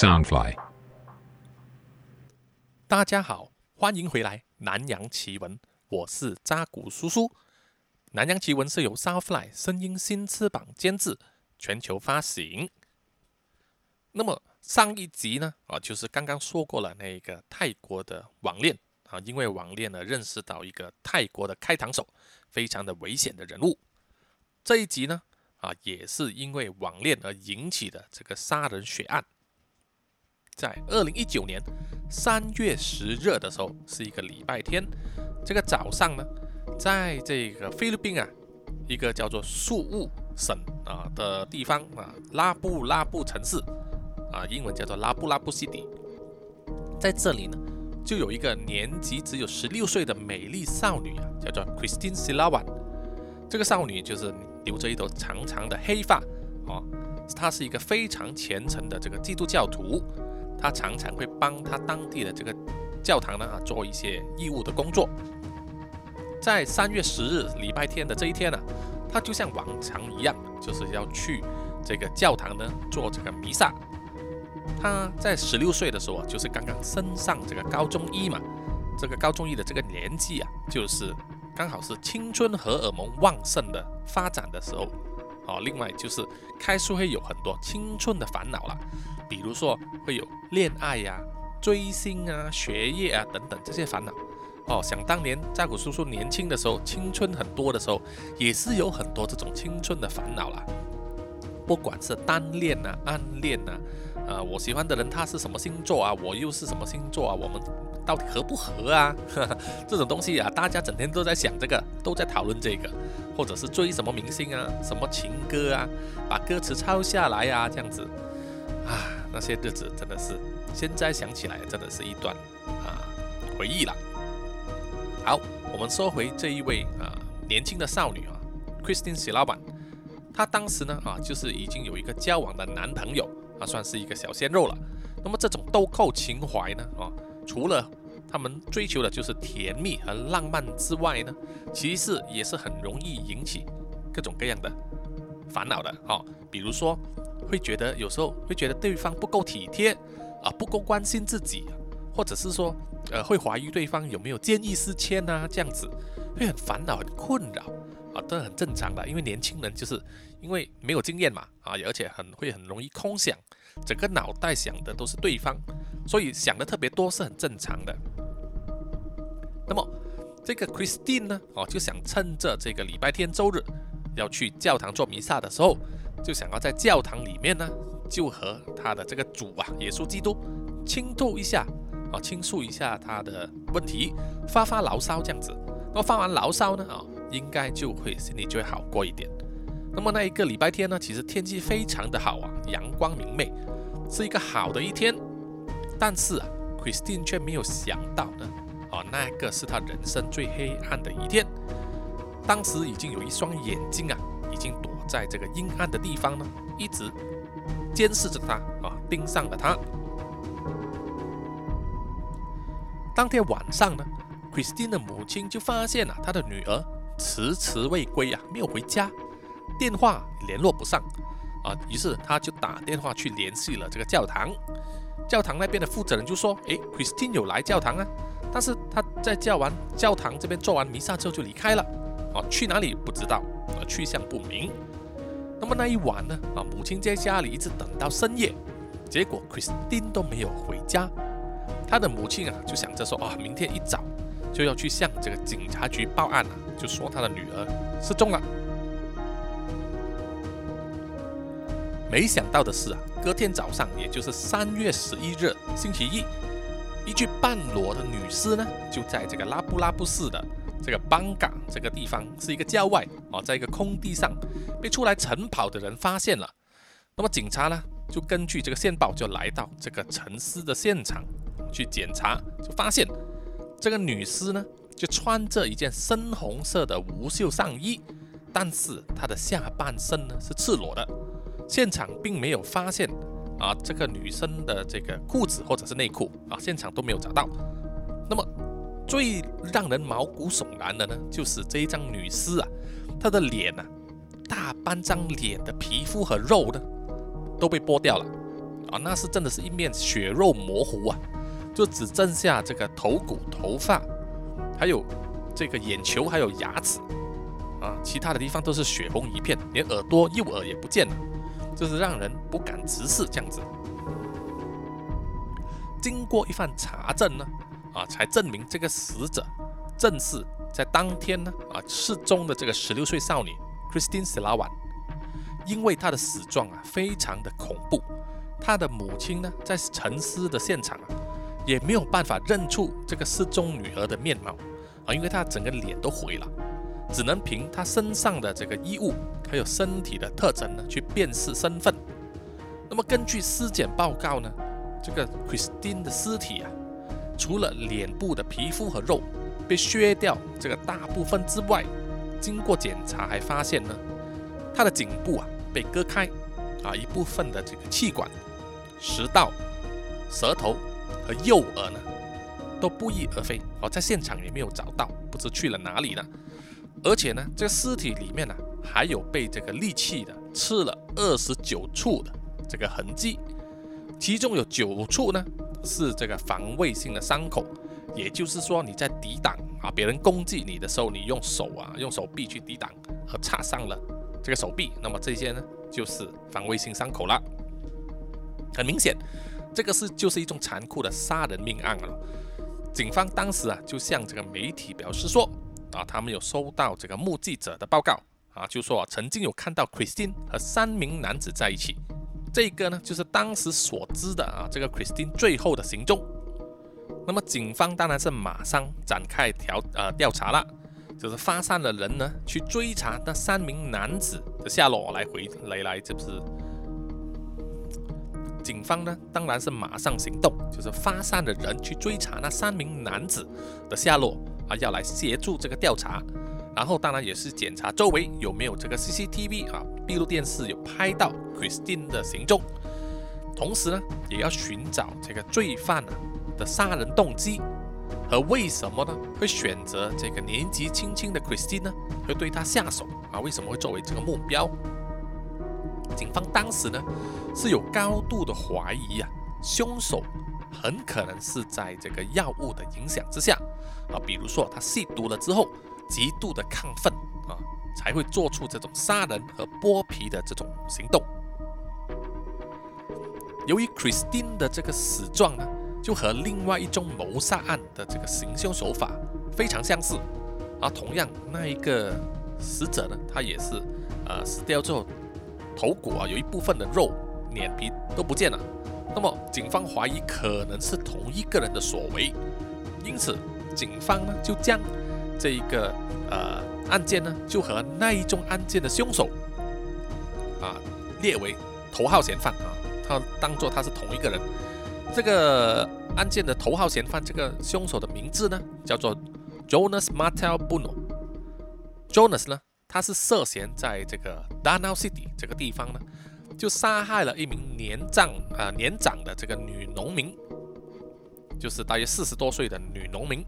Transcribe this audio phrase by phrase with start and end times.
[0.00, 0.56] Soundfly。
[2.88, 5.58] 大家好，欢迎回来《南洋奇闻》，
[5.90, 7.24] 我是扎古叔叔。
[8.12, 11.18] 《南洋奇闻》是由 Soundfly 声音新翅膀监制，
[11.58, 12.70] 全球发行。
[14.12, 18.78] 那么上一集呢，啊，就是刚刚说过了那个泰国的网恋
[19.10, 22.08] 啊，因为网恋呢，认识到一个泰国的开膛手，
[22.48, 23.78] 非常的危险的人物。
[24.64, 25.20] 这一集呢，
[25.58, 29.22] 啊，也是因为网恋而引起的这个杀人血案。
[30.60, 31.58] 在二零一九年
[32.10, 34.86] 三月十日的时候，是一个礼拜天。
[35.42, 36.24] 这个早上呢，
[36.78, 38.28] 在这个菲律宾啊，
[38.86, 40.54] 一个叫做宿务省
[40.84, 43.56] 啊的地方啊，拉布拉布城市
[44.30, 45.86] 啊，英文叫做拉布拉布 City。
[47.00, 47.56] 在这里呢，
[48.04, 52.66] 就有一个年纪只有十六岁的美丽少女啊，叫做 Christine Silawan。
[53.48, 54.30] 这个少女就是
[54.66, 56.22] 留着一头长长的黑发
[56.66, 56.84] 哦，
[57.34, 60.02] 她是一个非常虔诚的这个基督教徒。
[60.60, 62.54] 他常常会帮他当地的这个
[63.02, 65.08] 教堂呢啊做一些义务的工作。
[66.40, 68.58] 在三月十日礼拜天的这一天呢，
[69.10, 71.42] 他就像往常一样，就是要去
[71.84, 73.72] 这个教堂呢做这个弥撒。
[74.80, 78.40] 他在十六岁的时候啊，就是刚刚升上这个高中一嘛，
[78.98, 81.14] 这个高中一的这个年纪啊，就是
[81.54, 84.86] 刚好是青春荷尔蒙旺盛的发展的时候。
[85.50, 86.26] 哦，另外就是
[86.58, 88.78] 开始会有很多青春的烦恼了。
[89.28, 91.20] 比如说会有恋爱呀、
[91.60, 94.12] 追星啊、学业啊等等这些烦恼
[94.66, 94.80] 哦。
[94.82, 98.00] 想当年扎古叔叔年轻的时候，青春很多的时候，
[98.38, 100.64] 也是有很多这种青春的烦恼啦。
[101.66, 103.78] 不管是单恋啊、暗恋啊，
[104.28, 107.60] 啊，我喜欢的人他是什么星座啊，我又是什么星座啊，我们
[108.10, 109.14] 到底合不合啊？
[109.86, 112.90] 这种东西啊，大家整天都在想这个，都在讨论这个，
[113.36, 115.88] 或者是追什么明星啊、什么情歌啊，
[116.28, 118.02] 把歌词抄下来啊，这样子
[118.84, 119.06] 啊。
[119.32, 120.36] 那些日子真的是，
[120.74, 122.34] 现在想起来真的是一段
[122.66, 122.98] 啊
[123.56, 123.94] 回忆了。
[125.24, 125.38] 好，
[125.72, 127.14] 我们说回这一位啊
[127.48, 128.34] 年轻的少女啊
[128.84, 129.60] ，Christine s i l a b a n
[130.34, 134.76] 她当时呢啊就是已经有一个交往的男朋友啊，算是一个小鲜肉了。
[135.22, 137.06] 那么这种豆蔻情怀呢啊，
[137.46, 137.88] 除了
[138.30, 141.34] 他们追求的就是甜蜜和浪漫之外呢，
[141.72, 143.64] 其实也是很容易引起
[144.12, 144.70] 各种各样的
[145.48, 146.98] 烦恼的哈，比如说。
[147.48, 149.92] 会觉得有时候会觉得对方不够体贴
[150.40, 151.64] 啊，不够关心自己，
[152.14, 152.72] 或者是说，
[153.10, 155.90] 呃，会怀疑对方有没有见异思迁啊，这样子
[156.36, 157.64] 会很烦恼、很困扰
[158.14, 159.04] 啊，都很正常的。
[159.08, 160.00] 因为年轻人就是
[160.40, 163.36] 因为没有经验嘛啊，而且很会很容易空想，
[163.84, 165.56] 整个脑袋想的都是对方，
[166.06, 167.92] 所以想的特别多是很正常的。
[169.70, 169.88] 那么
[170.44, 173.62] 这个 Christine 呢，哦，就想趁着这个礼拜天周日
[174.14, 175.78] 要去教堂做弥撒的时候。
[176.22, 177.66] 就想要在教堂里面呢，
[178.10, 180.36] 就和他的这个主啊，耶稣基督
[180.84, 181.64] 倾吐一下
[182.12, 184.12] 啊，倾诉一下他的问题，
[184.46, 185.50] 发发牢骚这样子。
[185.94, 187.00] 那么发完牢骚呢啊，
[187.30, 189.30] 应该就会心里就会好过一点。
[189.94, 193.50] 那么那一个礼拜天呢，其实天气非常的好啊，阳光明媚，
[194.10, 195.14] 是一个好的一天。
[195.98, 196.46] 但是啊
[196.84, 198.46] ，Christine 却没有想到呢，
[198.90, 201.46] 啊，那个是他人生最黑暗的一天。
[202.46, 204.16] 当时已经有一双眼睛啊，
[204.52, 204.90] 已经躲。
[205.08, 206.46] 在这个阴暗的地方呢，
[206.78, 207.10] 一直
[207.92, 208.54] 监视着他
[208.86, 209.76] 啊，盯上了他。
[213.12, 214.04] 当天晚上呢
[214.54, 216.84] ，Christine 的母亲就发现了她的女儿
[217.18, 219.10] 迟迟未归啊，没有回家，
[219.80, 221.02] 电话联络不上
[221.64, 224.48] 啊，于是他就打电话去联系了这个教堂。
[225.28, 228.06] 教堂那边的负责人就说：“诶 c h r i s t i n e 有来教堂啊，
[228.52, 231.82] 但是他在教完教堂这边做完弥撒之后就离开了，
[232.34, 234.70] 啊，去哪里不知道，啊，去向不明。”
[235.60, 236.38] 那么那一晚呢？
[236.56, 238.54] 啊，母亲在家里一直等到深夜，
[239.10, 241.08] 结果 Christine 都没有回家。
[241.86, 244.02] 他的母亲啊，就想着说啊，明天一早
[244.52, 248.40] 就要去向这个警察局报案了，就说他的女儿失踪了。
[252.10, 256.24] 没想到的是啊，隔天早上，也就是三月十一日星期一，
[257.10, 260.40] 一具半裸的女尸呢，就在这个拉布拉布市的。
[260.80, 264.32] 这个邦港这个地方是一个郊外啊，在一个空地上
[264.80, 266.48] 被出来晨跑的人发现了。
[267.16, 271.24] 那么警察呢，就根据这个线报，就来到这个沉尸的现场
[271.72, 273.04] 去检查，就发现
[273.80, 274.64] 这个女尸呢，
[274.94, 278.00] 就穿着一件深红色的无袖上衣，
[278.52, 281.04] 但是她的下半身呢是赤裸的。
[281.68, 283.10] 现场并没有发现
[283.60, 287.48] 啊这个女生的这个裤子或者是内裤啊，现场都没有找到。
[288.28, 288.44] 那么。
[289.08, 289.42] 最
[289.72, 292.68] 让人毛骨悚然的呢，就是这一张女尸啊，
[293.18, 293.84] 她的脸呐，
[294.48, 296.80] 大半张脸的皮肤和肉呢，
[297.58, 298.24] 都被剥掉了
[298.92, 301.18] 啊，那是真的是一面血肉模糊啊，
[301.74, 304.00] 就只剩下这个头骨、头发，
[304.78, 305.04] 还有
[305.56, 307.00] 这个眼球，还有牙齿
[307.80, 311.16] 啊，其他的地方都是血红一片，连耳朵、右耳也不见了，
[311.76, 313.60] 就是让人不敢直视这样子。
[316.02, 317.46] 经过一番查证呢，
[317.92, 319.44] 啊，才证明这个死者
[319.98, 323.50] 正是在当天呢啊失踪的这个十六岁少女
[323.92, 324.72] Christine s l a w a n
[325.66, 328.02] 因为她的死状啊非常的恐怖，
[328.58, 331.06] 她的母亲呢在沉尸的现场啊
[331.66, 334.56] 也没有办法认出这个失踪女儿的面貌
[335.04, 336.48] 啊，因为她整个脸都毁了，
[337.12, 339.12] 只能凭他身上的这个衣物
[339.50, 341.94] 还有身体的特征呢去辨识身份。
[342.88, 344.50] 那么根据尸检报告呢？
[345.02, 346.70] 这个 Christine 的尸体啊，
[347.38, 349.22] 除了脸部的皮肤和肉
[349.66, 351.84] 被削掉这个大部分之外，
[352.38, 353.96] 经过检查还发现呢，
[354.74, 356.26] 他的颈部啊被割开，
[356.84, 358.30] 啊一部分的这个气管、
[359.00, 359.50] 食道、
[360.30, 360.76] 舌头
[361.26, 361.98] 和右耳呢
[362.78, 366.22] 都不翼而飞，哦，在现场也没有找到，不知去了哪里呢？
[367.02, 372.32] 而且呢，这个尸体里面呢还有被这个利器的刺了二十九处的
[372.68, 373.38] 这个痕迹。
[374.18, 375.42] 其中有九处呢
[375.82, 377.64] 是这个防卫性的伤口，
[378.14, 382.90] 也就是说你在抵挡啊别人攻击你的时候，你用手啊用手臂去抵挡，
[383.26, 383.98] 和擦伤了
[384.42, 387.42] 这个手臂，那么这些呢就是防卫性伤口了。
[388.74, 389.16] 很明显，
[389.74, 392.20] 这个是就是一种残酷的杀人命案了。
[392.92, 395.48] 警方当时啊就向这个媒体表示说
[395.92, 398.18] 啊，他们有收到这个目击者的报告
[398.54, 401.96] 啊，就说曾经有看到 Christine 和三名男子在一起。
[402.52, 406.20] 这个呢，就是当时所知的啊，这个 Christine 最后的行踪。
[407.26, 410.66] 那么警方当然是马上展开调呃调查了，
[411.18, 416.42] 就是发散的人呢去追查那三名男子的下落，来回来来，这不是？
[418.64, 423.46] 警方呢当然是马上行动，就是发散的人去追查那三名男子
[423.88, 424.36] 的下落
[424.70, 426.22] 啊，要来协助这个调查。
[426.74, 432.62] 然后当然也是检查周围有没有这个 CCTV 啊，闭路电视有拍到 Christine 的行踪，
[433.54, 434.00] 同时呢，
[434.30, 436.12] 也要寻找这个罪犯啊
[436.56, 437.60] 的杀人动机
[438.30, 441.92] 和为什么呢会选择这个年纪轻轻的 Christine 呢，
[442.26, 443.40] 会对他下手啊？
[443.40, 444.70] 为什么会作为这个目标？
[446.16, 447.02] 警方当时呢
[447.54, 449.28] 是有高度的怀疑啊，
[449.62, 450.22] 凶手
[450.70, 453.54] 很可能是在这个药物的影响之下
[454.12, 455.68] 啊，比如说他吸毒了之后。
[456.12, 457.12] 极度的亢奋
[457.48, 457.54] 啊，
[457.96, 461.22] 才会做出这种杀人和剥皮的这种行动。
[463.68, 465.64] 由于 Christine 的这个死状呢，
[466.02, 469.12] 就和另外一宗谋杀案的这个行凶手法
[469.56, 470.16] 非常相似，
[470.80, 472.12] 啊，同样那一个
[472.58, 473.80] 死者呢，他也是
[474.26, 475.06] 呃死掉之后，
[475.76, 477.12] 头骨啊有一部分的肉、
[477.52, 478.58] 脸皮都不见了。
[479.14, 482.32] 那么警方怀疑可能是同一个人的所为，
[483.04, 483.36] 因此
[483.74, 484.80] 警方呢就将。
[485.42, 485.90] 这一个
[486.30, 489.26] 呃案件呢，就和那一宗案件的凶手
[490.60, 490.76] 啊
[491.22, 491.56] 列为
[491.90, 492.68] 头号嫌犯啊，
[493.08, 494.38] 他当做他是同一个人。
[495.14, 499.16] 这个案件的头号嫌犯，这个凶手的名字呢叫做
[499.66, 500.94] Jonas Martel Buno。
[502.10, 505.98] Jonas 呢，他是涉嫌在这个 Danau City 这个地方呢，
[506.60, 510.36] 就杀害了一名年长啊年长的这个女农民，
[511.58, 513.42] 就是大约四十多岁的女农民。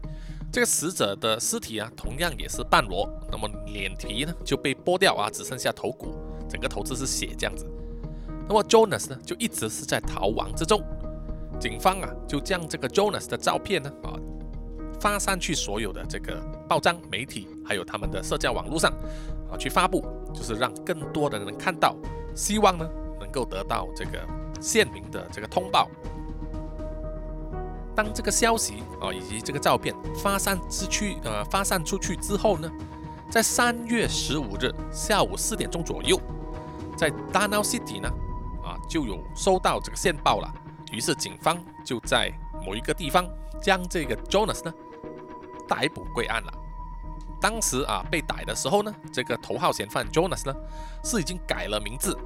[0.51, 6.15] 这个死者的尸体啊，同样也是半裸，那么脸皮呢就被剥掉啊，只剩下头骨，
[6.49, 7.69] 整个头子是血这样子。
[8.47, 10.81] 那么 Jonas 呢就一直是在逃亡之中，
[11.59, 14.17] 警方啊就将这个 Jonas 的照片呢啊
[14.99, 18.91] 发上去所有的这个报章、媒体，还有他们的社交网络上
[19.51, 20.03] 啊去发布，
[20.33, 21.95] 就是让更多的人看到，
[22.35, 22.89] 希望呢
[23.33, 24.25] 够得到这个
[24.61, 25.89] 县民的这个通报。
[27.95, 32.71] 当这个消息啊以及这个照片发散出去，呃，发散出去之后呢，
[33.29, 36.19] 在三月十五日下午四点钟左右，
[36.97, 38.09] 在 Danau City 呢，
[38.63, 40.51] 啊，就有收到这个线报了。
[40.91, 42.31] 于是警方就在
[42.65, 43.27] 某一个地方
[43.61, 44.73] 将这个 Jonas 呢
[45.67, 46.53] 逮捕归案了。
[47.39, 50.55] 当时啊被逮的时候呢，这个头号嫌犯 Jonas 呢
[51.03, 52.17] 是已经改了名字，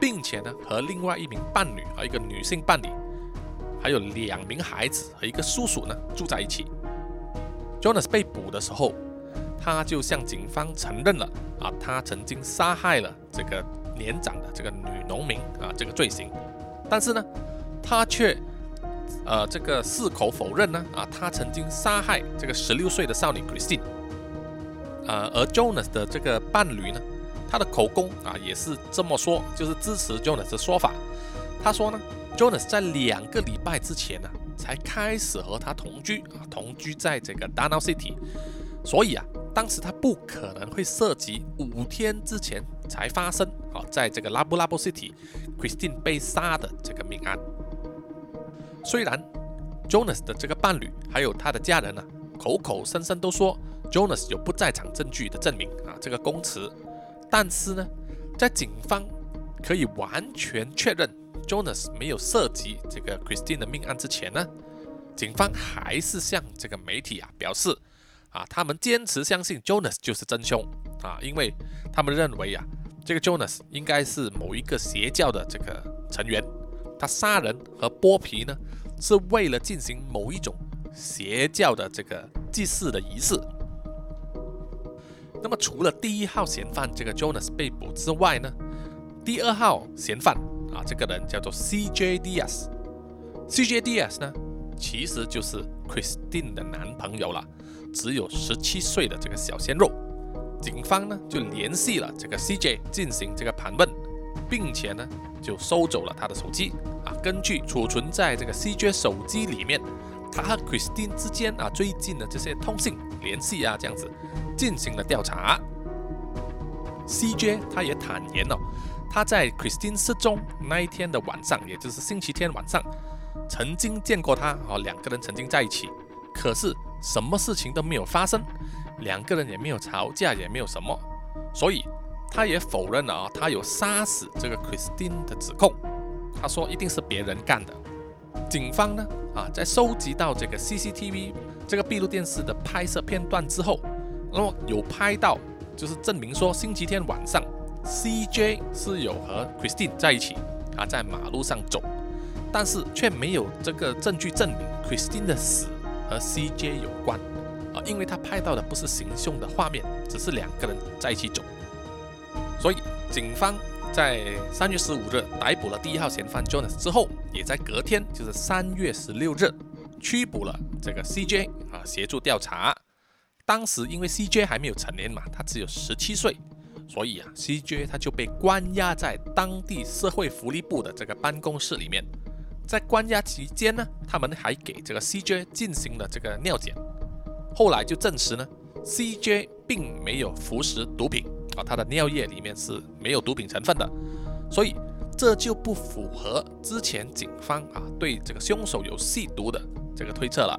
[0.00, 2.88] 并且呢和另外一名伴侣啊一个女性伴侣。
[3.80, 6.66] 还有两名孩子和一个叔叔呢住在一起。
[7.82, 8.94] Jonas 被捕的时候，
[9.60, 11.28] 他就向警方承认了
[11.60, 13.62] 啊，他曾经杀害了这个
[13.94, 16.30] 年长的这个女农民啊这个罪行。
[16.88, 17.22] 但是呢，
[17.82, 18.34] 他却
[19.26, 23.82] 呃这个矢口否认呢啊，他曾经杀害这个十六岁的少女 Christine。
[25.06, 26.98] 呃，而 Jonas 的这个伴侣呢，
[27.54, 30.92] 他的口供啊也是这么说，就是支持 Jonas 的说法。
[31.62, 32.00] 他说呢
[32.36, 38.16] ，Jonas 在两个礼拜之前呢，才开始和他同居啊，同居在这个 Dana City，
[38.84, 47.38] 所以啊，当时他不可能会涉及五天之前才发生啊，在这个拉布拉布 City，Christine 被杀的这个命案。
[48.84, 49.22] 虽然
[49.88, 52.02] Jonas 的这个伴侣还有他的家人呢，
[52.36, 53.56] 口口声声都说
[53.92, 56.68] Jonas 有不在场证据的证明啊，这个供词，
[57.36, 57.84] 但是呢，
[58.38, 59.04] 在警方
[59.60, 61.10] 可以完全确认
[61.48, 64.46] Jonas 没有涉及这个 Christine 的命案之前呢，
[65.16, 67.76] 警方还是向这个媒体啊表示
[68.30, 70.64] 啊，他们坚持相信 Jonas 就是真凶
[71.02, 71.52] 啊，因为
[71.92, 72.64] 他们认为啊，
[73.04, 76.40] 这个 Jonas 应该是某一个邪教的这个成员。
[77.00, 78.56] 他杀人和剥皮呢，
[79.00, 80.54] 是为了进行某一种
[80.94, 83.34] 邪教的这个祭祀的仪式。
[85.44, 88.50] 那么，除了第一号嫌犯这个 Jonas 被捕之外呢，
[89.22, 90.34] 第二号嫌犯
[90.72, 92.70] 啊，这个人叫做 CJ Diaz。
[93.46, 94.32] CJ Diaz 呢，
[94.74, 97.44] 其实就是 Christine 的男朋友了，
[97.92, 99.92] 只有十七岁的这个小鲜肉。
[100.62, 103.86] 警方呢，就联系了这个 CJ 进行这个盘问。
[104.48, 105.08] 并且呢，
[105.40, 106.72] 就收走了他的手机
[107.04, 107.14] 啊。
[107.22, 109.80] 根据储存在这个 CJ 手机里面，
[110.34, 114.10] 他和 Christine 之间啊最近的这些通信联系啊，这样子
[114.56, 115.60] 进行了调查。
[117.06, 118.56] CJ 他也坦言哦，
[119.08, 122.82] 他在 Christine 失踪那一天的晚上，也就是星期天晚上，
[123.48, 125.88] 曾经见过他啊，两个人曾经在一起，
[126.34, 128.42] 可是什么事情都没有发生，
[128.98, 130.98] 两个人也没有吵架，也没有什么，
[131.54, 131.84] 所以。
[132.36, 135.72] 他也否认了啊，他有杀死这个 Christine 的指控。
[136.34, 137.72] 他说一定是别人干的。
[138.48, 141.32] 警方呢啊，在收集到这个 CCTV
[141.66, 143.80] 这个闭路电视的拍摄片段之后，
[144.32, 145.38] 那么有拍到
[145.76, 147.42] 就是证明说星期天晚上
[147.84, 150.36] CJ 是有和 Christine 在一起
[150.76, 151.82] 啊，在马路上走，
[152.52, 155.66] 但是却没有这个证据证明 Christine 的死
[156.08, 157.18] 和 CJ 有关
[157.74, 161.42] 啊，因为他拍到的不是行凶的画面，只是两个人在一起走。
[162.60, 162.76] 所以，
[163.10, 163.54] 警方
[163.94, 169.48] 在三月十五日逮捕了第一号嫌犯 Jonas 之后，也在隔天，就是三月十六日，
[170.00, 172.74] 拘捕了这个 CJ 啊，协助调查。
[173.46, 176.36] 当时因为 CJ 还没有成年嘛，他只有十七岁，
[176.88, 182.04] 所以啊，CJ 他就被关押在当地社会福利部的这个办公室里面。
[182.66, 186.74] 在关押期间呢，他们还给这个 CJ 进行了这个尿检，
[187.54, 188.44] 后来就证实呢
[188.84, 191.24] ，CJ 并没有服食毒品。
[191.56, 193.90] 啊，他的尿液里面是没有毒品成分的，
[194.50, 194.74] 所以
[195.16, 199.60] 这就不符合之前警方啊对这个凶手有吸毒的
[199.94, 200.58] 这个推测了。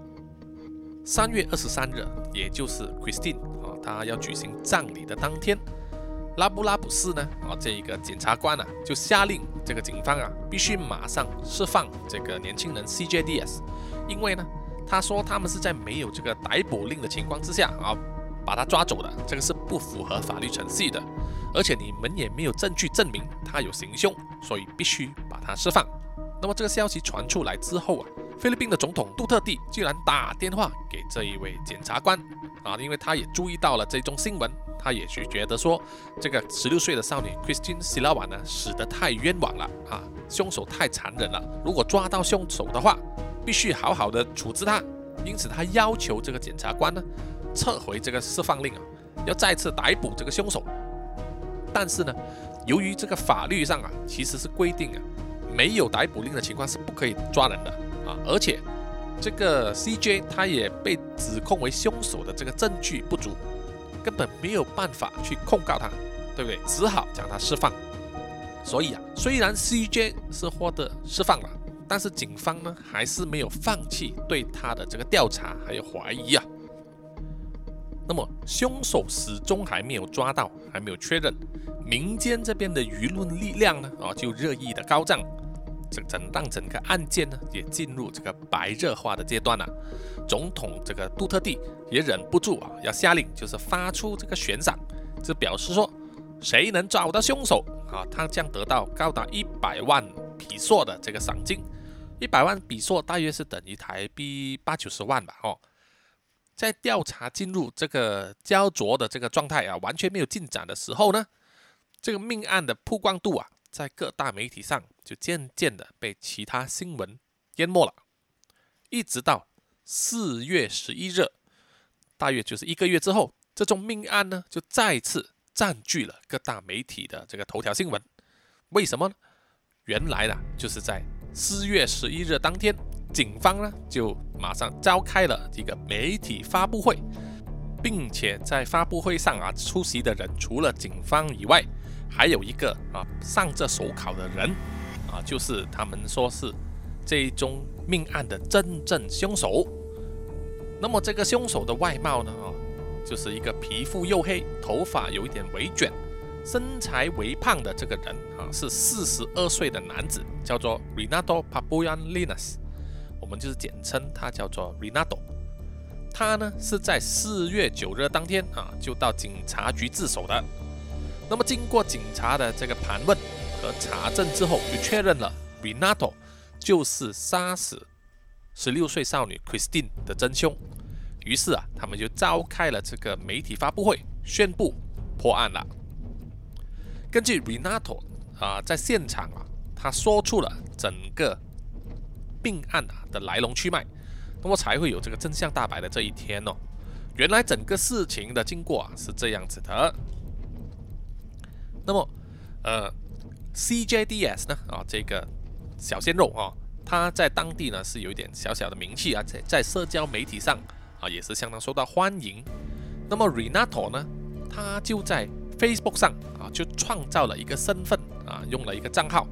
[1.04, 5.58] 三月二十三日，也就是 Christine 啊，他要举行葬礼的当天，
[6.38, 13.60] 拉布拉普斯呢啊这一个检察官啊就下令这个警方啊必须马上释放这个年轻人 CJDS，
[14.08, 14.46] 因为呢
[14.88, 17.96] 他说他们是在没有这个逮捕令的情况之下啊。
[18.46, 21.02] 把他抓走的，这个是不符合法律程序的，
[21.54, 25.86] 而且你们也没有证据证明他有行凶，所以必须把他释放。
[26.42, 28.06] 那么这个消息传出来之后啊，
[28.38, 32.20] 菲律宾的总统杜特地居然打电话给这一位检察官
[32.64, 35.82] 啊，因为他也注意到了这宗新闻，他也是觉得说
[36.22, 42.98] 这个十六岁的少女 Christine Silawan 呢死得太冤枉了啊，凶手太残忍了，如果抓到凶手的话，
[43.44, 44.84] 必须好好的处置他，
[45.26, 47.02] 因此他要求这个检察官呢。
[47.56, 48.82] 撤回这个释放令啊，
[49.26, 50.64] 要再次逮捕这个凶手。
[51.74, 52.14] 但是呢，
[52.66, 55.02] 由于这个法律上啊，其实是规定啊，
[55.54, 57.72] 没有逮捕令的情况是不可以抓人的
[58.06, 58.16] 啊。
[58.26, 58.60] 而且
[59.20, 63.32] 这个 CJ 他也被指控为凶手的这个证据不足，
[64.04, 65.90] 根本没有办法去控告他，
[66.36, 66.60] 对不对？
[66.66, 67.72] 只好将他释放。
[68.64, 71.50] 所以啊，虽然 CJ 是获得释放了，
[71.88, 76.44] 但是警方呢还是没有放弃对他的这个调查还有怀疑啊。
[78.08, 81.34] 那么凶手始终还没有抓到，还没有确认，
[81.84, 85.20] 民间这边的舆论力量呢，啊，就热议的高涨，
[85.90, 89.66] 这整让整个案件呢也进入这个白热化的阶段了。
[90.28, 91.60] 总统这个杜特地
[91.90, 94.78] 也忍不住啊，要下令，就是发出这个悬赏，
[95.24, 95.90] 就表示说，
[96.40, 100.08] 谁能找到凶手啊，他将得到高达一百万
[100.38, 101.60] 比索的这个赏金，
[102.20, 105.58] 一百万比索大约是等于台币八九十万吧，哦。
[106.56, 111.28] 在调查进入这个焦灼的这个状态啊，完全没有进展的时候呢，
[112.02, 117.20] 这个命案的曝光度啊，在各大媒体上就渐渐的被其他新闻
[117.56, 117.94] 淹没了。
[118.90, 119.48] 一直到
[119.84, 121.30] 四月十一日，
[122.18, 128.02] 大约就是一个月之后，这宗命案呢，就再次占据了各大媒体的这个头条新闻。
[128.70, 129.16] 为什么呢？
[129.86, 132.74] 原来呢就是在四月十一日当天，
[133.16, 136.98] 警方呢就马上召开了一个媒体发布会，
[137.82, 141.64] 并且在发布会上啊出席的人除了警方以外，
[142.10, 144.50] 还有一个啊上着手铐的人
[145.10, 146.54] 啊，就是他们说是
[147.06, 149.66] 这一宗命案的真正凶手。
[150.82, 152.30] 那么这个凶手的外貌呢？
[152.44, 152.52] 啊，
[153.06, 155.90] 就是一个皮肤黝黑、头发有一点微卷、
[156.44, 162.56] 身材微胖的这个人啊，是四十二岁的男子，叫做 Renato Papuan Linas，
[163.20, 165.18] 我们就是简称他叫做 Renato。
[166.14, 170.44] 他呢是在四月九日当天啊，就到警察局自首的。
[171.30, 173.18] 那么经过警察的这个盘问
[173.62, 175.32] 和查证之后，就确认了
[175.62, 176.14] Renato
[176.60, 177.86] 就是杀死。
[178.54, 180.56] 十六岁少女 Christine 的真凶，
[181.26, 184.74] 于是啊，他们就召开了这个媒体发布会，宣布
[185.18, 185.68] 破案了。
[187.12, 188.00] 根据 Renato
[188.40, 189.44] 啊，在现场啊，
[189.76, 191.38] 他说出了整个
[192.46, 193.84] 病案啊的来龙去脉，
[194.44, 196.56] 那么才会有这个真相大白的这一天哦。
[197.16, 199.96] 原来整个事情的经过啊是这样子的。
[201.88, 202.08] 那么，
[202.64, 202.94] 呃
[203.56, 205.28] ，CJDS 呢啊，这个
[205.76, 206.54] 小鲜肉啊。
[206.88, 210.56] 他在当地呢是有一点小小的名气啊，在在社交媒体上
[211.00, 212.46] 啊也是相当受到欢迎。
[213.10, 214.06] 那么 Renato 呢，
[214.48, 219.28] 他就在 Facebook 上啊就创造了一个身份啊，用了一个账号，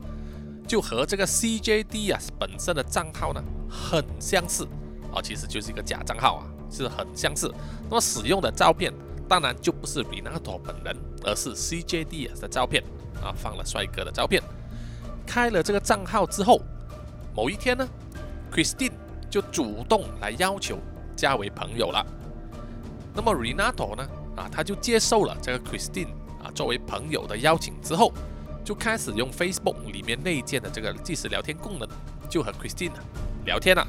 [0.68, 4.68] 就和这个 CJD 啊本身的账号呢很相似
[5.14, 7.54] 啊，其实就是一个假账号啊，是很相似。
[7.90, 8.94] 那么使用的照片
[9.28, 12.84] 当然就不是 Renato 本人，而是 CJD 的照片
[13.22, 14.42] 啊，放了帅哥的照片。
[15.26, 16.62] 开了这个账号之后。
[17.36, 17.90] 某一天呢
[18.52, 18.92] ，Christine
[19.28, 20.78] 就主动来要求
[21.16, 22.06] 加为朋友了。
[23.12, 26.10] 那么 Renato 呢，啊，他就接受了这个 Christine
[26.44, 28.14] 啊作为朋友的邀请之后，
[28.64, 31.88] 就开始用 Facebook 里面内建的这个即时聊天功能，
[32.30, 32.92] 就和 Christine
[33.46, 33.86] 聊天了。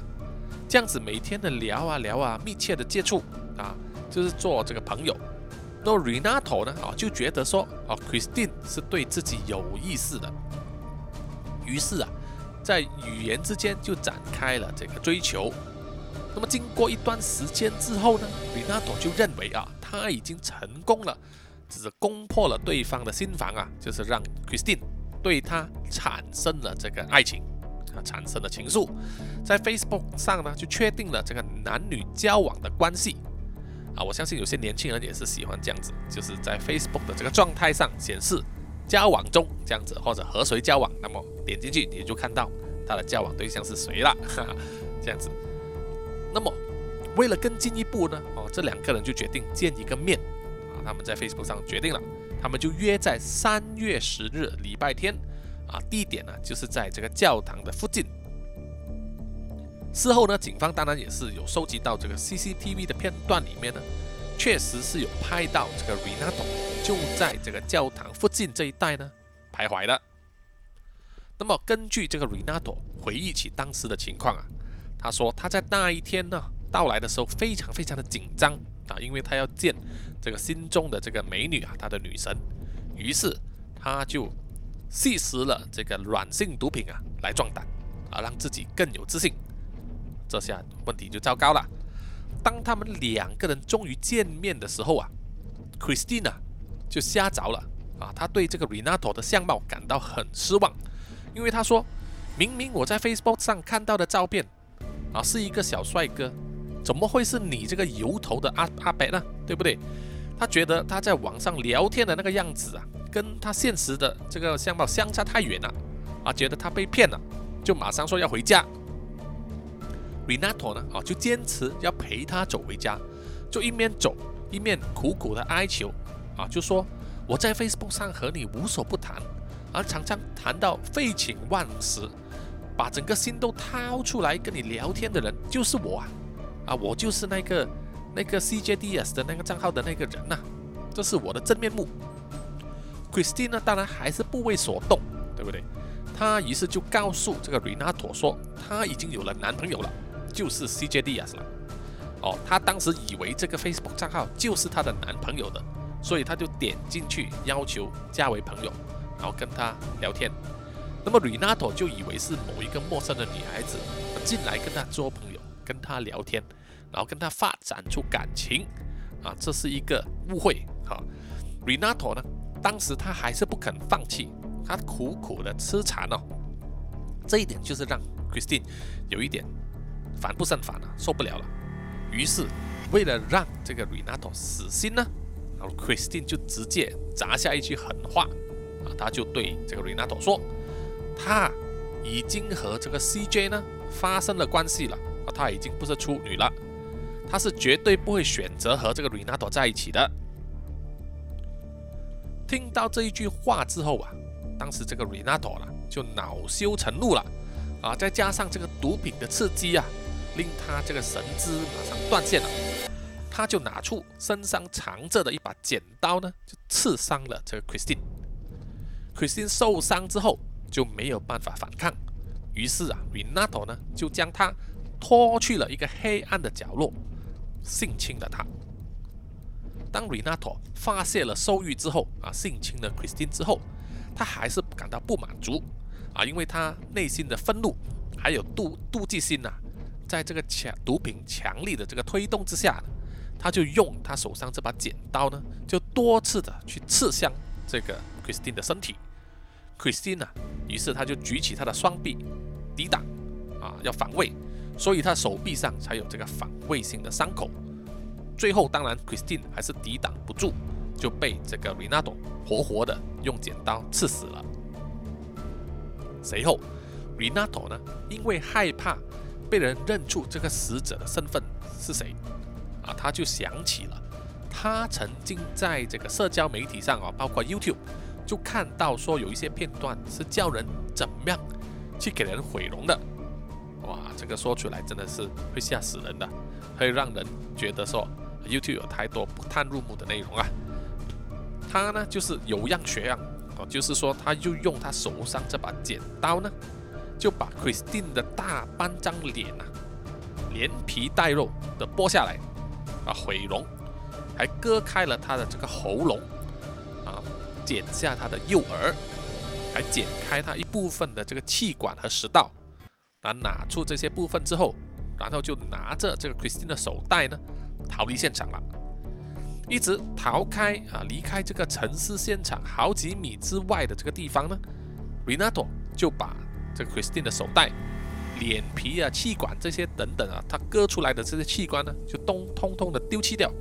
[0.68, 3.22] 这样子每天的聊啊聊啊，密切的接触
[3.56, 3.74] 啊，
[4.10, 5.16] 就是做这个朋友。
[5.84, 10.32] 那 Renato 呢，啊，就觉得说，啊，Christine 是对自己有意思的，
[11.64, 12.08] 于是啊。
[12.62, 15.52] 在语言之间就展开了这个追求。
[16.34, 21.14] 那么经过一段时间之后呢，Renato 就认为啊，他已经成功了，
[21.74, 24.78] 只是攻破了对方的心房啊，就是让 Christine
[25.20, 27.42] 对他产生了这个爱情
[27.96, 28.88] 啊，产生了情愫。
[29.44, 33.16] 在 Facebook 上呢，就确定了这个男女交往的关系
[33.96, 34.04] 啊。
[34.04, 38.40] 我相信有些年轻人也是喜欢这样子，就是在 Facebook 的这个状态上显示。
[38.86, 42.50] 交往中这样子，或者和谁交往，那么点进去你就看到
[42.86, 44.54] 他的交往对象是谁了，哈 哈
[45.00, 45.30] 这样子。
[46.34, 46.52] 那么
[47.16, 50.20] 为了更进一步呢，哦，这两个人就决定见一个面。
[50.84, 52.00] 他们在 Facebook 上决定了，
[52.42, 55.14] 他们就约在三月十日礼拜天
[55.66, 58.04] 啊，地点呢就是在这个教堂的附近。
[59.92, 63.80] 事后呢，警方当然也是有收集到这个 CCTV 的片段里面呢。
[64.36, 66.42] 确实是有拍到这个 Renato
[66.82, 69.08] 就在这个教堂附近这一带呢
[69.52, 70.02] 徘徊的。
[71.38, 74.44] 那么根据这个 Renato 回忆起当时的情况啊，
[74.98, 76.42] 他说他在那一天呢
[76.72, 79.74] 到来的时候非常非常的紧张啊，因为他要见
[80.20, 82.36] 这个心中的这个美女啊，他的女神，
[82.96, 83.36] 于是
[83.74, 84.30] 他就
[84.88, 87.66] 吸食了这个软性毒品啊来壮胆
[88.10, 89.34] 啊，让自己更有自信。
[90.28, 91.64] 这下问题就糟糕了。
[92.42, 95.08] 当他们两个人终于见面的时候啊
[95.78, 96.34] ，Christina
[96.88, 97.58] 就瞎着了
[97.98, 98.12] 啊！
[98.14, 100.72] 他对这个 Renato 的相貌感到很失望，
[101.34, 101.84] 因为他说
[102.36, 104.44] 明明我在 Facebook 上看到的照片
[105.12, 106.32] 啊是一个小帅哥，
[106.84, 109.22] 怎么会是你这个油头的阿阿伯呢？
[109.46, 109.78] 对不对？
[110.38, 115.74] 他觉得他在网上聊天的那个样子啊，跟他现实的这个相貌相差太远了
[116.24, 117.18] 啊，觉得他被骗了，
[117.64, 118.64] 就马上说要回家。
[120.26, 120.84] Renato 呢？
[120.92, 122.98] 啊，就坚持要陪他走回家，
[123.50, 124.16] 就一面走
[124.50, 125.92] 一面苦苦的哀求，
[126.36, 126.84] 啊，就说
[127.26, 129.16] 我在 Facebook 上和你无所不谈，
[129.72, 132.08] 而常常谈到废寝忘食，
[132.76, 136.08] 把整个心都掏出来跟你聊天的人就是我啊，
[136.66, 137.68] 啊，我就是那个
[138.14, 140.38] 那个 CJDS 的那个账号的那个人呐，
[140.94, 141.88] 这是我的真面目。
[143.12, 144.98] Christine 呢，当然还是不为所动，
[145.36, 145.62] 对不对？
[146.18, 149.90] 她于是就告诉这个 Renato 说，她已经有了男朋友了。
[150.32, 151.46] 就是 CJDS 了，
[152.20, 155.62] 哦，她当时以为这个 Facebook 账号就是她的男朋友的，
[156.02, 158.72] 所以她就点进去要求加为朋友，
[159.16, 160.28] 然后跟他聊天。
[161.04, 163.78] 那么 Renato 就以为是某一个陌生的女孩子
[164.24, 165.33] 进来跟他做朋友，
[165.64, 166.42] 跟他聊天，
[166.92, 168.66] 然后跟他发展出感情，
[169.22, 170.66] 啊，这是一个误会。
[170.84, 171.02] 哈
[171.66, 172.22] ，Renato 呢，
[172.62, 174.28] 当时他还是不肯放弃，
[174.64, 176.20] 他苦苦的痴缠哦，
[177.26, 178.00] 这一点就是让
[178.30, 178.62] Christine
[179.08, 179.44] 有一点
[180.20, 181.46] 烦不胜烦了，受不了了。
[182.12, 182.46] 于是
[182.92, 185.04] 为了让这个 Renato 死心呢，
[185.58, 188.24] 然后 Christine 就直接砸下一句狠话
[188.84, 190.40] 啊，他就对这个 Renato 说，
[191.16, 191.50] 他
[192.04, 196.52] 已经和这个 CJ 呢发生了关系了啊，他已经不是处女了，
[197.28, 200.10] 他是绝对不会选择和这个 Renato 在一起的。
[202.46, 204.10] 听到这一句话之后啊，
[204.58, 207.24] 当时这个 Renato 了就恼羞成怒了
[207.82, 209.84] 啊，再加上这个毒品的刺激啊，
[210.36, 212.48] 令他这个神智马上断线了，
[213.30, 217.98] 他就拿出身上藏着的一把剪刀呢，就刺伤了这个 Christine。
[219.16, 220.38] Christine 受伤之后
[220.70, 221.92] 就没有办法反抗，
[222.52, 224.52] 于是啊，Renato 呢就将他
[225.06, 226.90] 拖去了一个黑暗的角落，
[227.62, 228.42] 性侵了他。
[229.92, 233.60] 当 Renato 发泄了兽欲之后啊，性侵了 Christine 之后，
[234.16, 235.62] 他还是感到不满足
[236.14, 237.76] 啊，因为他内心的愤怒
[238.16, 239.52] 还有妒妒忌心呐，
[240.08, 242.82] 在这个强毒品强力的这个推动之下，
[243.38, 245.38] 他就用他手上这把剪刀呢，
[245.68, 247.30] 就多次的去刺向
[247.66, 248.96] 这个 Christine 的身体。
[249.78, 250.32] Christine 啊，
[250.66, 252.16] 于是他就举起他的双臂
[252.74, 253.04] 抵挡
[253.60, 254.32] 啊，要防卫，
[254.76, 257.50] 所以他手臂上才有这个反卫性的伤口。
[258.36, 260.52] 最后，当然，Christine 还是抵挡不住，
[260.96, 264.44] 就被这个 Renato 活活的用剪刀刺死了。
[266.22, 266.58] 随后
[267.16, 267.78] ，Renato 呢，
[268.10, 268.98] 因为害怕
[269.48, 271.40] 被人认出这个死者的身份
[271.78, 272.14] 是谁，
[272.82, 274.02] 啊，他就想起了
[274.50, 277.76] 他曾经在这个社交媒体上啊，包括 YouTube，
[278.26, 281.38] 就看到说有一些片段是教人怎么样
[282.00, 282.98] 去给人毁容的。
[283.86, 286.28] 哇，这个说出来真的是会吓死人的，
[286.78, 287.24] 会让人
[287.56, 288.06] 觉得说。
[288.46, 290.44] YouTube 有太多不堪入目的内容啊！
[291.72, 293.18] 他呢就是有样学样
[293.56, 296.52] 哦，就是说他就用他手上这把剪刀呢，
[297.18, 299.64] 就把 Christine 的大半张脸啊，
[300.52, 302.38] 连皮带肉的剥下来
[303.06, 303.64] 啊，毁容，
[304.36, 306.20] 还割开了他的这个喉咙
[307.06, 307.24] 啊，
[307.64, 308.94] 剪下他的右耳，
[309.72, 312.50] 还剪开他一部分的这个气管和食道，
[313.24, 314.72] 啊，拿出这些部分之后，
[315.18, 317.36] 然后就拿着这个 Christine 的手袋呢。
[317.86, 318.62] 逃离现场了，
[319.68, 324.58] 一直逃开啊，离开这个沉尸现场好几米之外的这个地方呢
[325.26, 326.34] ，Renato 就把
[326.74, 327.70] 这个 Christine 的手袋、
[328.40, 333.52] 脸皮啊、气管这些等等啊，他割出来的这些器官呢，就都通通的丢弃掉。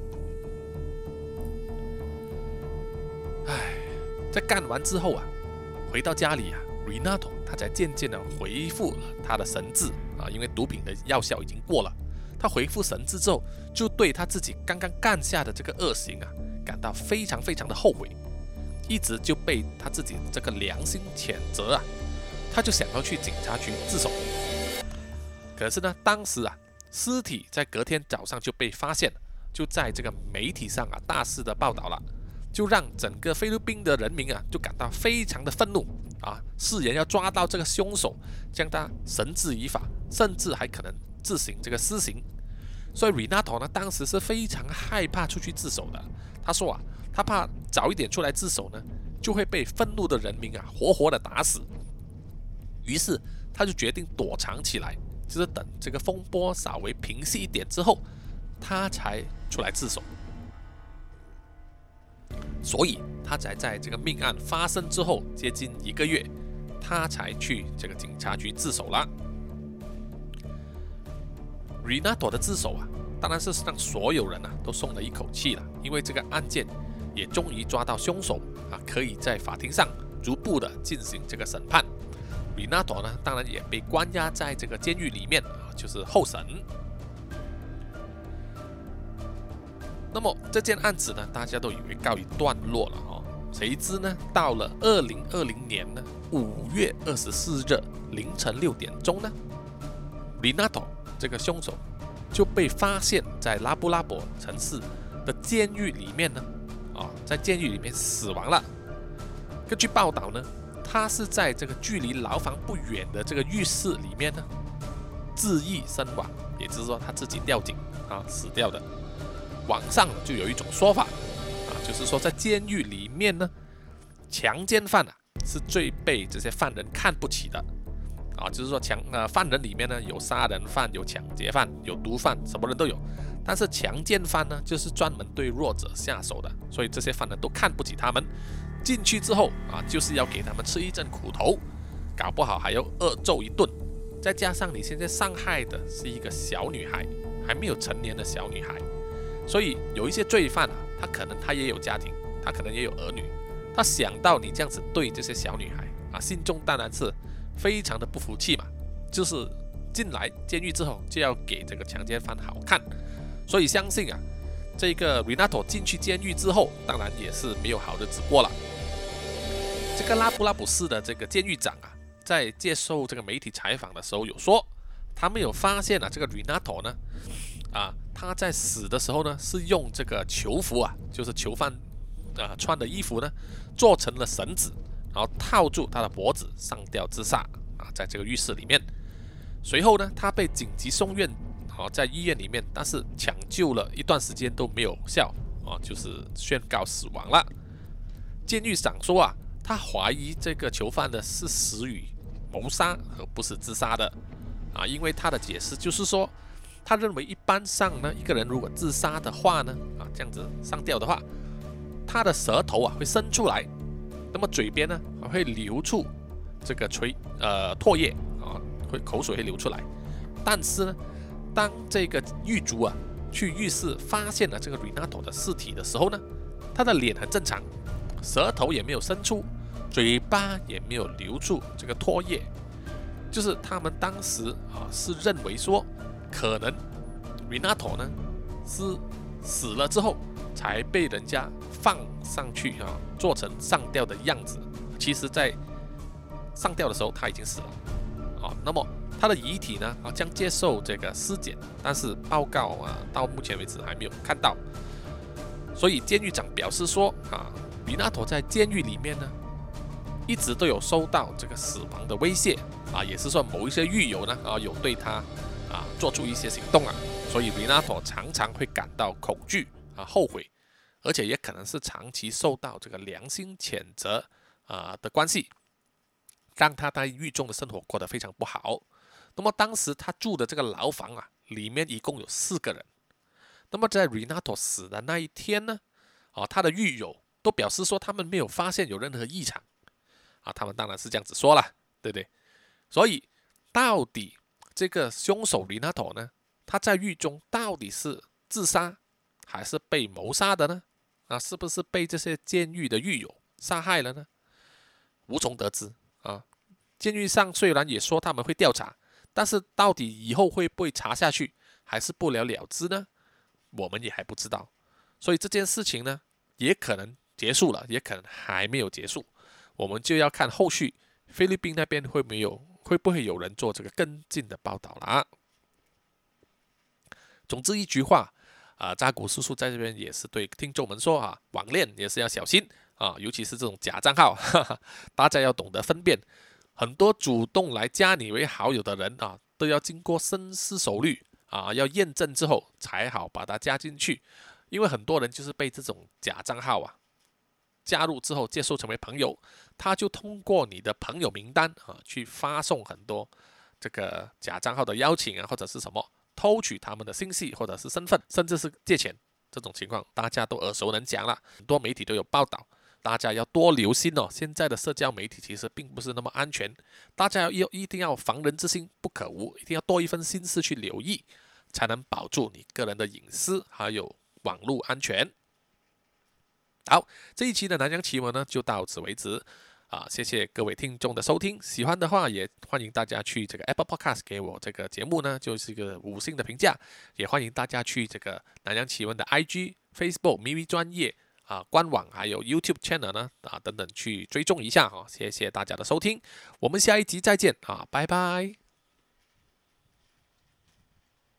[3.45, 3.75] 唉，
[4.31, 5.23] 在干完之后啊，
[5.91, 11.91] 回到家里啊，Renato 他才渐渐的恢复了他的神智啊，因为毒品的药效已经过了。
[12.39, 13.41] 他恢复神智之后，
[13.73, 16.27] 就对他自己刚刚干下的这个恶行啊，
[16.65, 18.09] 感到非常非常的后悔，
[18.89, 21.81] 一直就被他自己这个良心谴责啊，
[22.53, 24.11] 他就想要去警察局自首。
[25.55, 26.57] 可是呢，当时啊，
[26.91, 29.21] 尸体在隔天早上就被发现了，
[29.53, 31.97] 就在这个媒体上啊大肆的报道了，
[32.51, 35.87] 就让整个菲律宾的人民啊就感到非常的愤怒
[36.23, 38.15] 啊，誓言要抓到这个凶手，
[38.51, 39.81] 将他绳之以法，
[40.11, 42.23] 甚至还可能自行这个私刑。
[42.93, 46.03] 所以 Renato 呢，当时是非常害怕出去自首的。
[46.43, 46.79] 他说啊，
[47.11, 48.81] 他怕早一点出来自首呢，
[49.21, 51.61] 就会被愤怒的人民啊活活的打死。
[52.85, 53.19] 于是
[53.53, 54.95] 他就决定躲藏起来，
[55.27, 57.97] 就是等这个风波稍微平息一点之后，
[58.59, 60.03] 他才出来自首。
[62.61, 62.99] 所以
[63.33, 66.23] 他才在这个命案发生之后接近一个月，
[66.79, 69.09] 他才去这个警察局自首了。
[71.83, 72.87] Renato 的自首啊，
[73.19, 76.67] 当然是让所有人啊都松了一口气了，因为这个案件
[77.15, 79.87] 也终于抓到凶手啊，可以在法庭上
[80.21, 81.83] 逐步的进行这个审判。
[82.55, 86.39] Renato 呢，当然也被关押在这个监狱里面啊，就是候审。
[90.15, 93.12] 那么这件案子呢，大家都以为告一段落了哦，
[93.53, 97.79] 谁知呢，到了二零二零年呢五月二十四日
[98.11, 99.31] 凌晨六点钟呢
[100.41, 100.83] ，Renato。
[101.19, 101.73] 这个凶手
[102.33, 104.77] 就被发现，在拉布拉伯城市
[105.25, 106.43] 的监狱里面呢，
[106.93, 108.61] 啊，在监狱里面死亡了。
[109.69, 110.43] 根据报道呢，
[110.83, 114.43] 他是在这个距离牢房不远的这个浴室里面呢，
[115.33, 117.73] 自缢身亡，也就是说他自己吊井
[118.09, 118.81] 啊死掉的。
[119.69, 121.07] 网上就有一种说法，
[121.83, 123.49] 就是说在监狱里面呢，
[124.29, 125.13] 强奸犯啊
[125.45, 127.63] 是最被这些犯人看不起的。
[128.37, 132.97] 啊，就是说强呃犯人里面呢有杀人犯、有抢劫犯、有毒贩，什么人都有。
[133.45, 138.23] 但是强奸犯呢，就是专门对弱者下手的，所以这些犯人都看不起他们。
[138.83, 141.59] 进去之后啊，就是要给他们吃一阵苦头，
[142.17, 143.69] 搞不好还要恶揍一顿。
[144.21, 147.05] 再加上你现在伤害的是一个小女孩，
[147.45, 148.75] 还没有成年的小女孩，
[149.45, 153.25] 所以有一些罪犯啊，他可能他也有家庭，他可能也有儿女，
[153.75, 157.13] 他想到你这样子对这些小女孩啊，心中当然是
[157.57, 158.63] 非常的不服气嘛，
[159.11, 159.35] 就是
[159.93, 162.81] 进来监狱之后就要给这个强奸犯好看，
[163.45, 164.17] 所以相信啊，
[164.77, 168.49] 这个 Renato 进去监狱之后，当然也是没有好日子过了。
[169.97, 171.91] 这个拉布拉普市的这个监狱长啊。
[172.23, 174.65] 在接受这个媒体采访的时候，有说
[175.13, 176.95] 他们有发现啊，这个 Renato 呢，
[177.73, 181.73] 啊，他在死的时候呢，是用这个囚服啊，就是囚犯
[182.37, 183.29] 啊穿的衣服呢，
[183.75, 184.71] 做成了绳子，
[185.13, 187.39] 然后套住他的脖子上吊自杀
[187.77, 188.79] 啊，在这个浴室里面。
[189.63, 191.29] 随后呢，他被紧急送院，
[191.67, 195.33] 好在医院里面，但是抢救了一段时间都没有效
[195.65, 197.45] 啊，就是宣告死亡了。
[198.45, 202.05] 监狱长说啊，他怀疑这个囚犯的是死于。
[202.51, 204.13] 谋杀而不是自杀的
[204.75, 206.29] 啊，因为他的解释就是说，
[206.85, 211.21] 他认为一般上呢，一个人如果自杀的话呢，啊这样子上吊的话，
[212.05, 213.65] 他的舌头啊会伸出来，
[214.31, 214.99] 那么嘴边呢
[215.31, 216.05] 会流出
[216.63, 218.59] 这个垂呃唾液啊，
[218.91, 219.83] 会口水会流出来。
[220.43, 220.95] 但是呢，
[221.53, 222.93] 当这个狱卒啊
[223.31, 226.19] 去浴室发现了这个 Renato 的尸体的时候呢，
[226.73, 227.61] 他的脸很正常，
[228.21, 229.43] 舌头也没有伸出。
[229.89, 232.41] 嘴巴也没有流出这个唾液，
[233.29, 235.85] 就是他们当时啊是认为说，
[236.33, 236.73] 可能
[237.49, 238.09] Renato 呢
[238.65, 238.81] 是
[239.43, 240.17] 死了之后
[240.55, 244.57] 才被人家放上去啊，做成上吊的样子。
[244.97, 245.53] 其实，在
[246.55, 247.67] 上吊的时候他已经死了
[248.41, 248.53] 啊。
[248.65, 248.85] 那么
[249.19, 254.57] 他的遗体呢啊将接受这个尸检，但是报告啊到目前为止还没有看到。
[255.75, 257.45] 所以监狱长表示说啊
[257.85, 259.29] ，Renato 在监狱里面呢。
[260.25, 262.57] 一直都有收到这个死亡的威胁
[262.93, 265.21] 啊，也是说某一些狱友呢啊有对他
[265.73, 266.93] 啊做出一些行动啊，
[267.29, 270.49] 所以 Renato 常常会感到恐惧啊后悔，
[271.01, 274.23] 而且也可能是长期受到这个良心谴责
[274.65, 275.49] 啊的关系，
[276.55, 278.83] 让他在狱中的生活过得非常不好。
[279.35, 282.85] 那么当时他住的这个牢房啊，里面一共有四个人。
[283.71, 285.79] 那么在 Renato 死的那一天呢，
[286.31, 289.61] 啊他的狱友都表示说他们没有发现有任何异常。
[290.41, 291.61] 啊，他们当然是这样子说了，
[292.01, 292.27] 对不对？
[292.89, 293.23] 所以，
[293.71, 294.37] 到底
[294.75, 296.31] 这个凶手 Renato 呢？
[296.65, 298.97] 他在狱中到底是自杀
[299.45, 300.83] 还是被谋杀的呢？
[301.27, 304.27] 啊，是不是被这些监狱的狱友杀害了呢？
[305.27, 306.45] 无从得知啊。
[306.97, 308.95] 监狱上虽然也说他们会调查，
[309.33, 313.07] 但是到底以后会不会查下去，还是不了了之呢？
[313.71, 314.71] 我们也还不知道。
[315.19, 316.21] 所以这件事情呢，
[316.57, 319.25] 也可能结束了，也可能还没有结束。
[319.75, 320.93] 我们就要看后续
[321.27, 325.25] 菲律宾那边会没有会不会有人做这个跟进的报道了啊。
[327.47, 328.33] 总之一句话
[328.77, 334.79] 啊，扎古叔叔在这边也是对听众们说啊，网恋也是要小心啊，尤其是这种假账号，哈哈，
[335.15, 336.19] 大家要懂得分辨。
[336.73, 344.21] 很多主动来加你为好友的人啊，都要经过深思熟虑啊，要验证之后才好把他加进去，
[344.69, 346.95] 因为很多人就是被这种假账号啊。
[347.83, 349.37] 加入之后接受成为朋友，
[349.77, 353.27] 他就通过你的朋友名单啊，去发送很多
[353.79, 359.15] 这个假账号的邀请啊，或者是什么偷取他们的信息，或者是身份，甚至是借钱
[359.51, 362.65] 这种情况，大家都耳熟能详了，很多媒体都有报道，
[363.01, 364.27] 大家要多留心哦。
[364.31, 366.73] 现在的社交媒体其实并不是那么安全，
[367.15, 371.23] 大家要一定要防人之心不可无，一定要多一份心思去留意，
[371.71, 375.29] 才能保住你个人的隐私还有网络安全。
[376.87, 379.41] 好，这一期的南洋奇闻呢就到此为止
[379.87, 380.05] 啊！
[380.09, 386.77] 谢谢各位听众的收听，喜欢的话也欢迎大家去这个 Apple Podcast 给我这个节目呢就是一个五星的评价，
[387.15, 391.15] 也欢迎大家去这个南洋奇闻的 IG、Facebook、咪咪专业
[391.45, 395.05] 啊官网还有 YouTube Channel 呢啊等等去追踪一下哈！
[395.07, 396.21] 谢谢大家的收听，
[396.59, 398.62] 我们下一集再见啊，拜拜。